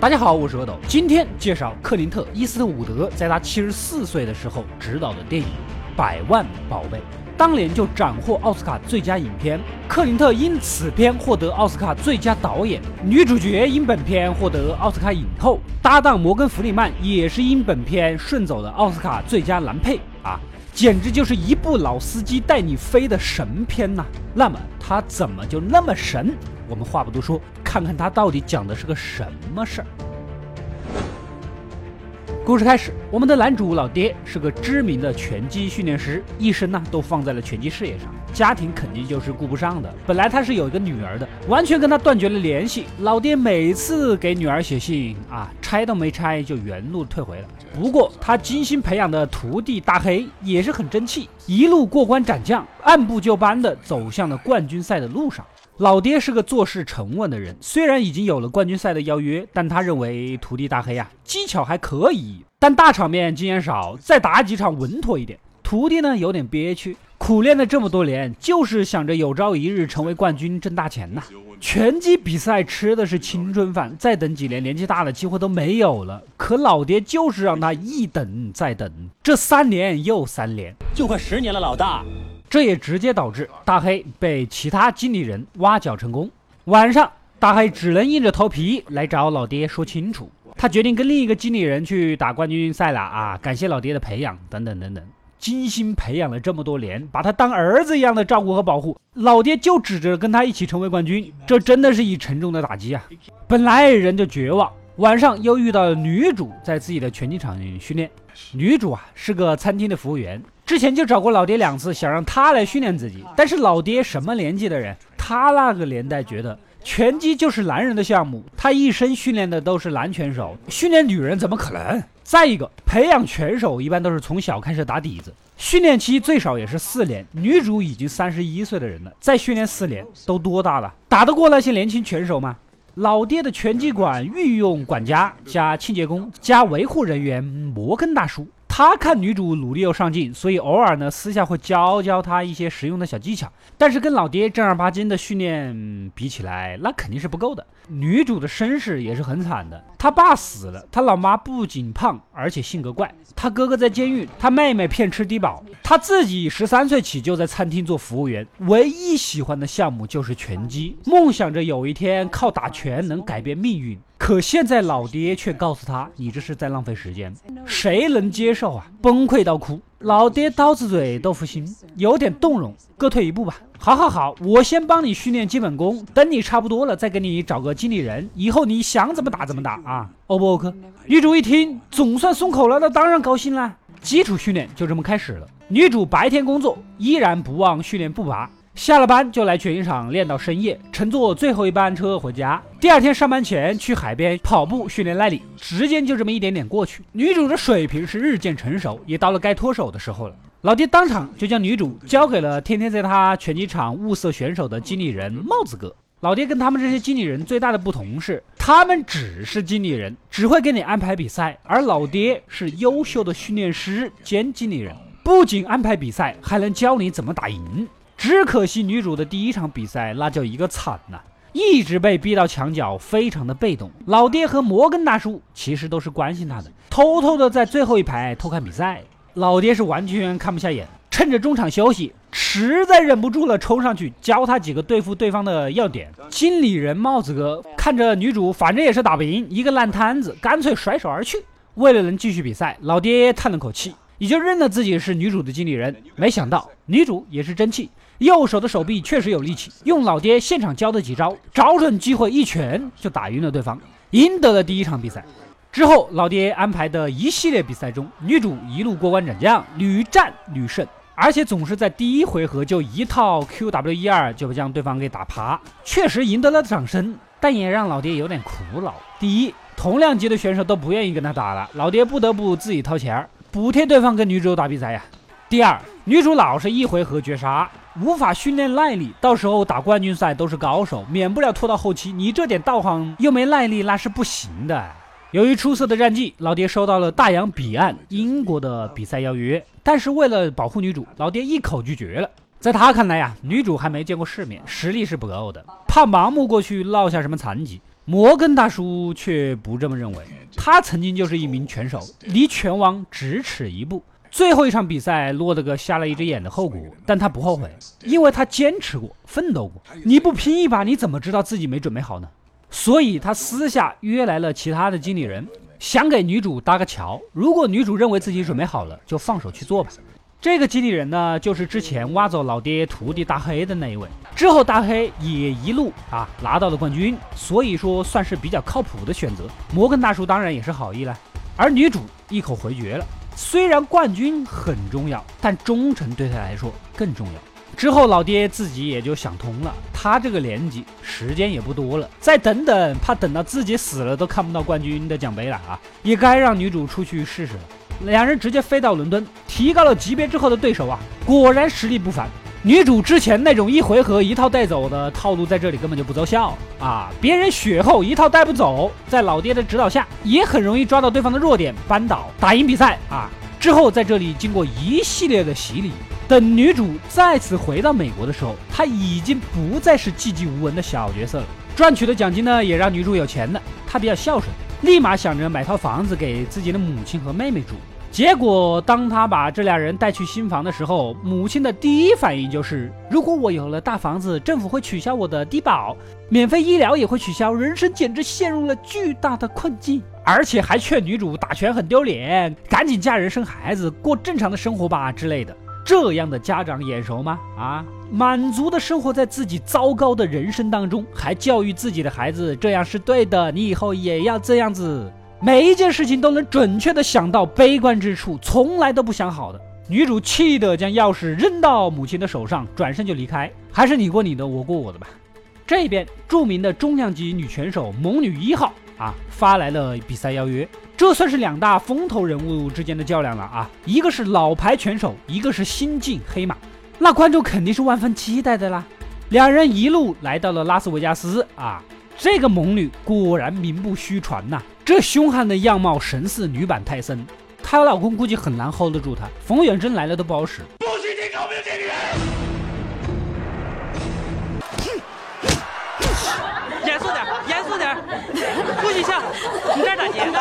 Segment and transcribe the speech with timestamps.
[0.00, 5.48] 大家好，我是阿斗，今天介绍克林特·伊斯特伍德在他七十四岁的时候执导的电影
[5.96, 6.98] 《百万宝贝》，
[7.36, 9.58] 当年就斩获奥斯卡最佳影片。
[9.88, 20.38] 克林特因此片获得奥斯卡最佳导演，女主角因本片获得奥斯卡影后，搭档摩根·弗里曼也是因本片顺走了奥斯卡最佳男配啊，
[20.72, 24.04] 简直就是一部老司机带你飞的神片呐！
[24.32, 26.36] 那么他怎么就那么神？
[26.70, 29.22] 我们话不多说，看看他到底讲的是个什
[29.54, 29.86] 么事儿。
[32.42, 39.94] 故事开始，我们的男主老爹是个知名的拳击训练师，一生呢都放在了拳击事业上，家庭肯定就是顾不上的。
[40.06, 42.86] 本来他是有一个女儿的，完全跟他断绝了联系。
[43.00, 47.48] 老爹每次给女儿写信啊，拆都没拆就原路退回了。
[47.74, 55.44] 不过他精心培养的徒弟大黑也是很争气，一路过关斩将，按部就班的走向了冠军赛的路上。
[55.78, 65.38] 老爹是个做事沉稳的人，虽然已经有了冠军赛的邀约，但他认为徒弟大黑呀技巧还可以，但大场面经验少，再打几场稳妥一点。
[65.62, 71.22] 徒弟呢有点憋屈，苦练了这么多年，就是想着有朝一日成为冠军挣大钱呐。
[71.60, 76.20] 拳击比赛吃的是青春饭，再等几年，年纪大了机会都没有了。
[76.36, 78.90] 可老爹就是让他一等再等，
[79.22, 82.04] 这三年又三年，就快十年了，老大。
[82.50, 86.30] 这也直接导致大黑被其他经理人挖角成功。
[86.64, 90.30] 晚上，大黑只能硬着头皮来找老爹说清楚。
[90.56, 93.38] 他决定跟另一个经理人去打冠军赛了啊！
[93.40, 95.04] 感谢老爹的培养，等等等等，
[95.38, 98.98] 精心培养了这么多年，把他当儿子一样的照顾和保护。
[99.14, 103.04] 老爹就指着跟他一起成为冠军，这真的是一沉重的打击啊！
[103.46, 108.10] 本来人就绝望，晚上又遇到了女主在自己的拳击场训练。
[108.52, 110.42] 女主啊是个餐厅的服务员。
[110.66, 114.96] 之前就找过老爹两次，想让他来训练自己，但是老爹什么年纪的人？
[115.16, 122.02] 他那个年代觉得拳击就是男人的项目，他一生训练的都是男拳手，训练女人怎么可能？
[122.24, 127.24] 再一个，培养拳手一般都是从小开始打底子，训练期最少也是四年。
[127.30, 130.92] 女主已经三十一岁的人了，再训练四年都多大了？
[131.08, 132.56] 打得过那些年轻拳手吗？
[132.98, 138.44] 老爹的拳击馆御用管家加清洁工加维护人员摩根大叔。
[138.66, 143.50] 他看女主努力又上进，所以偶尔呢私下会教教她一些实用的小技巧。
[143.76, 147.64] 但是跟老爹正儿八经的训练比起来，那肯定是不够的。
[147.88, 153.12] 女主的身世也是很惨的，他爸死了，他老妈不仅胖，而且性格怪。
[153.34, 163.98] 他哥哥在监狱，他妹妹骗吃低保，他自己十三岁起就在餐厅做服务员，唯一喜欢的项目就是拳击，梦想着有一天靠打拳能改变命运。
[164.16, 169.80] 可现在老爹却告诉他：“你这是在浪费时间，谁能接受啊？”崩溃到哭。
[170.00, 171.66] 老爹刀子嘴豆腐心，
[171.96, 172.72] 有点动容。
[172.96, 173.56] 各退一步吧。
[173.78, 180.72] 好好好，我先帮你训练基本功，等你差不多了，再给你找个经理人，以后你想怎么打怎么打啊？O 不 OK？
[181.06, 183.74] 女主一听，总算松口了，那当然高兴啦。
[184.00, 185.46] 基础训练就这么开始了。
[185.66, 188.48] 女主白天工作，依然不忘训练步伐。
[188.78, 192.62] 下了班就来拳击场练到深夜，乘坐最后一班车回家。
[192.80, 197.02] 第二天上班前去海边跑步训练耐力，时间就这么一点点过去。
[197.10, 200.36] 女主的水平是日渐成熟，也到了该脱手的时候了。
[200.60, 205.92] 老爹当场就将女主交给了天天在他拳击场物色选手的经理人帽子哥。
[206.20, 214.94] 老爹跟他们这些经理人最大的不同是，他们只是经理人，只会给你安排比赛，而老爹是优秀的训练师兼经理人，
[215.24, 217.88] 不仅安排比赛，还能教你怎么打赢。
[218.18, 221.20] 只可惜女主的第一场比赛那叫一个惨呐，
[221.52, 223.88] 一直被逼到墙角，非常的被动。
[224.06, 229.00] 老爹和摩根大叔其实都是关心她的，偷偷的在最后一排偷看比赛。
[229.34, 236.10] 老爹是完全看不下眼，趁着中场休息，实在忍不住了，冲上去教他几个对付对方的要点。
[236.28, 241.38] 经理人帽子哥看着女主，反正也是打不赢，一个烂摊子，干脆甩手而去。
[241.74, 245.94] 为了能继续比赛，老爹叹了口气，也就认了自己是女主的经理人。
[246.16, 247.88] 没想到女主也是争气。
[248.18, 253.78] 右手的手臂确实有力气，用老爹现场教的几招，找准机会一拳就打晕了对方，
[254.10, 255.24] 赢得了第一场比赛。
[255.70, 260.84] 之后，老爹安排的一系列比赛中，女主一路过关斩将，屡战屡胜，
[261.14, 268.94] 而且总是在第一回合就一套 QW 一二就将对方给打趴，确实赢得了掌声，但也让老爹有点苦恼。
[269.20, 275.04] 第一，同量级的选手都不愿意跟他打了，老爹不得不自己掏钱补贴对方跟女主打比赛呀。
[275.48, 277.70] 第二，女主老是一回合绝杀。
[278.00, 282.12] 无法训练耐力，到时候打冠军赛都是高手，免不了拖到后期。
[282.12, 284.88] 你这点道行又没耐力，那是不行的。
[285.32, 292.30] 由于出色的战绩，老爹收到了大洋彼岸英国的比赛邀约，但是为了保护女主，老爹一口拒绝了。
[292.60, 297.80] 在他看来呀，女主还没见过世面，实力是不够的，怕盲目过去落下什么残疾。
[298.04, 300.24] 摩根大叔却不这么认为，
[300.56, 304.02] 他曾经就是一名拳手，离拳王咫尺一步。
[304.30, 307.70] 最后一场比赛落得个瞎了一只眼的后果，但他不后悔，
[308.04, 309.82] 因为他坚持过，奋斗过。
[310.04, 312.28] 你不拼一把，你怎么知道自己没准备好呢？
[312.70, 315.46] 所以他私下约来了其他的经理人，
[315.78, 317.18] 想给女主搭个桥。
[317.32, 319.90] 如果女主认为自己准备好了，就放手去做吧。
[320.40, 324.06] 这个经理人呢，就是之前挖走老爹徒弟大黑的那一位。
[324.36, 329.44] 之后大黑也一路啊拿到了冠军，所以说算是比较靠谱的选择。
[329.74, 331.18] 摩根大叔当然也是好意了，
[331.56, 333.04] 而女主一口回绝了。
[333.40, 337.34] 虽然冠军很重要，但忠诚对他来说更重要。
[337.76, 345.78] 之后老爹自己也就想通了，他这个年纪时间也不多了，再等等，怕等到自己死了都看不到冠军的奖杯了啊！
[346.02, 347.60] 也该让女主出去试试了。
[348.06, 352.28] 两人直接飞到伦敦，提高了级别之后的对手啊，果然实力不凡。
[352.68, 357.10] 女主之前那种一回合一套带走的套路，在这里根本就不奏效啊！
[357.18, 363.30] 别人血厚一套带不走，在老爹的指导下，也很容易抓到对方的弱点，扳倒，打赢比赛啊！
[363.58, 365.92] 之后在这里经过一系列的洗礼，
[366.28, 371.46] 等女主再次回到美国的时候，她已经不再是寂寂无闻的小角色了。
[371.74, 373.62] 赚取的奖金呢，也让女主有钱了。
[373.86, 374.50] 她比较孝顺，
[374.82, 377.76] 立马想着买套房子给自己的母亲和妹妹住。
[378.10, 385.96] 结果，当他把这俩人带去新房的时候，母亲的第一反应就是：如果我有了大房子，政府会取消我的低保，
[386.28, 390.02] 免费医疗也会取消，人生简直陷入了巨大的困境。
[390.24, 395.56] 而且还劝女主打拳很丢脸，赶紧嫁人生孩子，过正常的生活吧之类的。
[395.84, 397.38] 这样的家长眼熟吗？
[397.56, 405.10] 啊，满足的生活在自己糟糕的人生当中，还教育自己的孩子这样是对的，你以后也要这样子。
[405.40, 413.48] 每一件事情都能准确的想到悲观之处，从来都不想好的女主气得将钥匙扔到母亲的手上，转身就离开。
[413.70, 415.06] 还是你过你的，我过我的吧。
[415.64, 423.70] 这边著名的重量级女拳手猛女一号啊发来了比赛邀约，这算是两大风头人物之间的较量了啊！
[423.84, 426.56] 一个是老牌拳手，一个是新晋黑马，
[426.98, 428.84] 那观众肯定是万分期待的啦。
[429.28, 431.80] 两人一路来到了拉斯维加斯啊。
[432.20, 434.60] 这个猛女果然名不虚传呐！
[434.84, 437.24] 这凶悍的样貌神似女版泰森，
[437.62, 439.28] 她老公估计很难 hold 得住她。
[439.46, 440.62] 冯远征来了都不好使。
[440.78, 441.94] 不许你搞病这个人！
[446.84, 447.96] 严肃点，严肃点，
[448.82, 449.22] 不许笑。
[449.76, 450.40] 你在打劫的？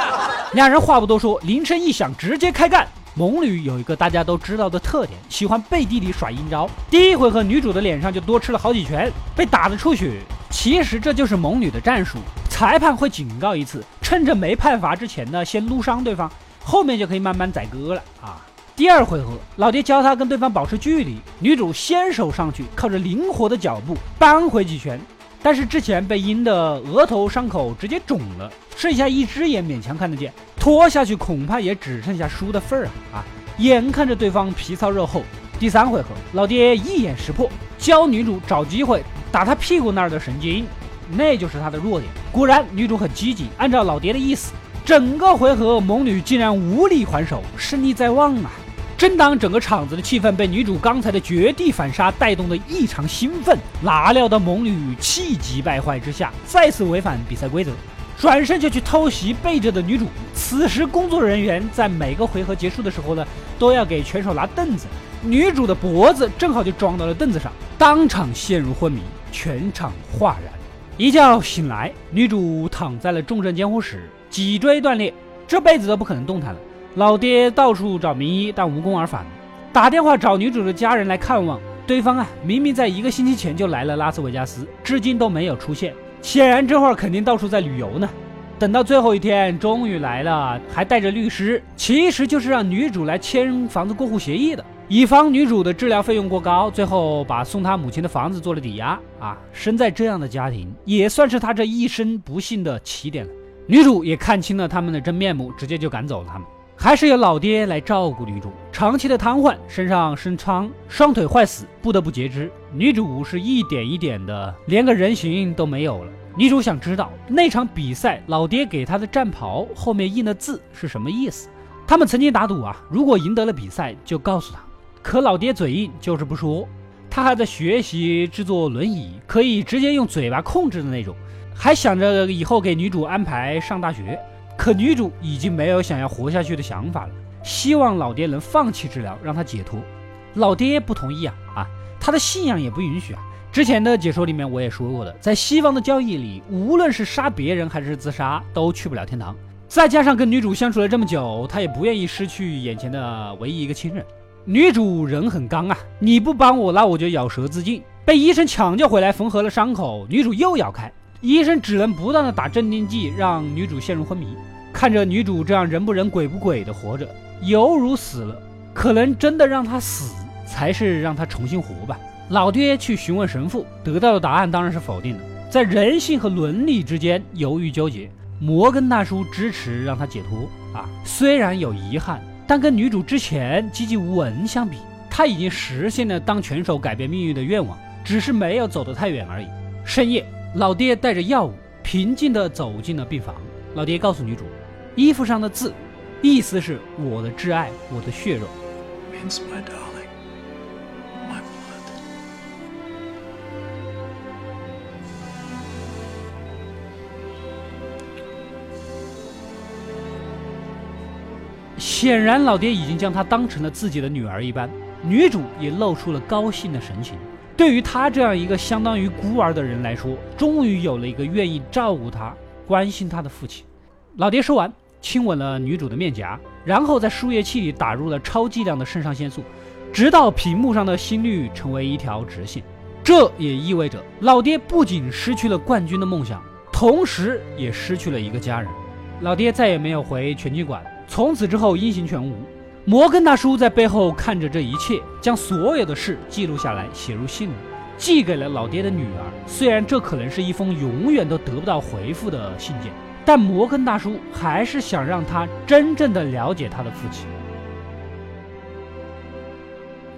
[0.54, 2.88] 两人话不多说，铃声一响，直接开干。
[3.14, 6.68] 猛女有一个大家都知道的特点，喜欢背地里耍阴招。
[6.90, 10.14] 第一回合，女主的脸上就多吃了好几拳，被打得出血。
[10.50, 12.18] 其实这就是猛女的战术，
[12.50, 16.32] 裁判会警告一次，趁着没判罚之前呢，先撸伤对方，
[16.64, 18.42] 后面就可以慢慢宰割了啊。
[18.76, 25.00] 第二回合，老爹教她跟对方保持距离，女主先手上去，靠着灵活的脚步扳回几拳，
[25.42, 33.26] 但是之前被阴的额头伤口直接肿了，剩下一只眼勉强看得见，拖下去恐怕也只剩下输的份儿啊啊！
[33.58, 35.24] 眼看着对方皮糙肉厚，
[35.60, 37.50] 第三回合，老爹一眼识破，
[37.80, 39.04] 教女主找机会。
[39.32, 40.66] 打他屁股那儿的神经，
[41.12, 42.12] 那就是他的弱点。
[42.32, 44.54] 果然，女主很积极，按照老爹的意思，
[44.86, 48.52] 整个回合猛女竟然无力还手，胜利在望啊！
[48.98, 57.72] 正当整个场子的气氛被女主刚才的绝地反杀带动的异常兴奋，哪料到猛女气急败坏之下，再次违反比赛规则，
[58.18, 60.08] 转身就去偷袭背着的女主。
[60.34, 63.24] 此时，工作人员在每个回合结束的时候呢，
[63.60, 64.88] 都要给拳手拿凳子。
[65.22, 70.52] 女主的脖子正好就撞到了凳子上，当场陷入昏迷，全场哗然。
[70.98, 75.14] 一觉醒来，女主躺在了重症监护室，脊椎断裂，
[75.48, 76.60] 这辈子都不可能动弹了。
[76.96, 79.24] 老爹到处找名医，但无功而返。
[79.72, 85.94] 打电话找女主的家人来看望，对方啊，明明在一个星期前就来了拉斯维加斯，至今都没有出现，
[86.24, 88.10] 显然这会儿肯定到处在旅游呢。
[88.58, 94.66] 等到最后一天，终于来了，还带着律师，其实就是让女主来签房子过户协议的。
[94.90, 99.38] 以防女主的治疗费用过高，最后把送她母亲的房子做了抵押啊！
[99.52, 103.32] 生在这样的家庭，也算是她这一生不幸的起点了。
[103.66, 106.48] 女主也看清了他们的真面目，直接就赶走了他们。
[106.78, 112.50] 还是由老爹来照顾女主，长期的瘫痪，身上生疮，双腿坏死，不得不截肢。
[112.72, 116.12] 女主是一点一点的，连个人形都没有了。
[116.38, 121.50] 女主想知道那场比赛，老爹给她的战袍后面印的字是什么意思。
[121.86, 124.60] 他们曾经打赌啊，如果赢得了比赛，就告诉她。
[125.08, 126.68] 可老爹嘴硬，就是不说。
[127.10, 131.16] 他还在学习制作轮椅，可以直接用嘴巴控制的那种，
[131.56, 134.20] 还想着以后给女主安排上大学。
[134.58, 137.12] 可女主已经没有想要活下去的想法了，
[137.42, 139.80] 希望老爹能放弃治疗，让她解脱。
[140.34, 141.68] 老爹不同意啊啊，
[142.02, 143.22] 他的信仰也不允许啊。
[143.50, 149.34] 之前的解说里面我也说过的，在西方的教义里，无论是杀别人还是自杀，都去不了天堂。
[149.70, 154.06] 再加上跟女主相处了这么久，他也不愿意失去眼前的唯一一个亲人。
[154.50, 157.84] 女主人很刚啊，你不帮我，那我就咬舌自尽。
[158.06, 160.90] 被医生抢救回来缝合了伤口，女主又咬开，
[161.20, 164.26] 医生只能不断的打镇定剂，让女主陷入昏迷。
[164.72, 167.06] 看着女主这样人不人鬼不鬼的活着，
[167.42, 168.42] 犹如死了。
[168.74, 172.00] 可能真的让她死，才是让她重新活吧。
[172.30, 175.20] 老爹去询问神父，得到的答案当然是否定的。
[175.50, 180.88] 在人性和伦理之间犹豫纠结，摩根大叔支持让他解脱啊。
[181.04, 184.78] 虽然有遗憾，但跟女主之前籍籍无闻相比，
[185.10, 189.48] 她已经实现了当拳手改变命运的愿望，只是没有走得太远而已。
[189.84, 190.26] 深夜，
[190.56, 193.36] 老爹带着药物平静地走进了病房。
[193.76, 194.46] 老爹告诉女主，
[194.96, 195.74] 衣服上的字，
[196.22, 198.48] 意思是我的挚爱，我的血肉。
[211.78, 214.70] 显然，老爹已经将她当成了自己的女儿一般。
[215.04, 217.16] 女主也露出了高兴的神情。
[217.56, 222.34] 对于她这样一个相当于孤儿的人来说，终于有了一个愿意照顾她、
[222.68, 223.64] 关心她的父亲。
[224.16, 229.44] 老爹说完，亲吻了女主的面颊，然后在输液器里打入了超剂量的肾上腺素，
[229.94, 232.64] 直到屏幕上的心率成为一条直线。
[233.04, 236.44] 这也意味着，老爹不仅失去了冠军的梦想，
[236.74, 238.70] 同时也失去了一个家人。
[239.22, 240.84] 老爹再也没有回拳击馆。
[241.08, 242.34] 从此之后音信全无。
[242.86, 247.54] 摩根大叔在背后看着这一切，将所有的事记录下来，写入信里，
[247.98, 249.24] 寄给了老爹的女儿。
[249.46, 252.92] 虽然这可能是一封永远都得不到回复的信件，
[253.26, 257.28] 但摩根大叔还是想让他真正的了解他的父亲。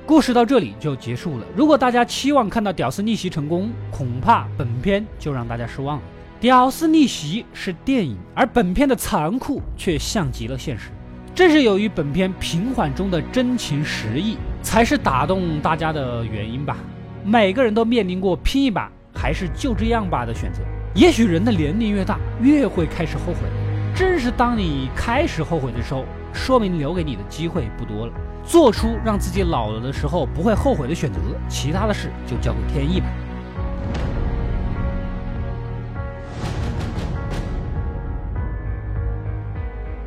[0.06, 1.46] 故事到这里就结束了。
[1.56, 6.04] 如果大家期望看到屌丝逆袭成功，恐怕本片就让大家失望了。
[6.40, 10.90] 屌丝逆袭是电影，而本片的残酷却像极了现实。
[11.36, 16.78] 正是由于本片平缓中的真情实意，才是打动大家的原因吧。
[17.26, 20.62] 每个人都面临过拼一把还是就这样吧的选择。
[20.96, 23.42] 也许人的年龄越大，越会开始后悔。
[23.94, 28.14] 正是当你开始后悔的时候，说明留给你的机会不多了。
[28.46, 31.20] 做出让自己老了的时候不会后悔的选择，
[31.50, 33.08] 其他的事就交给天意吧。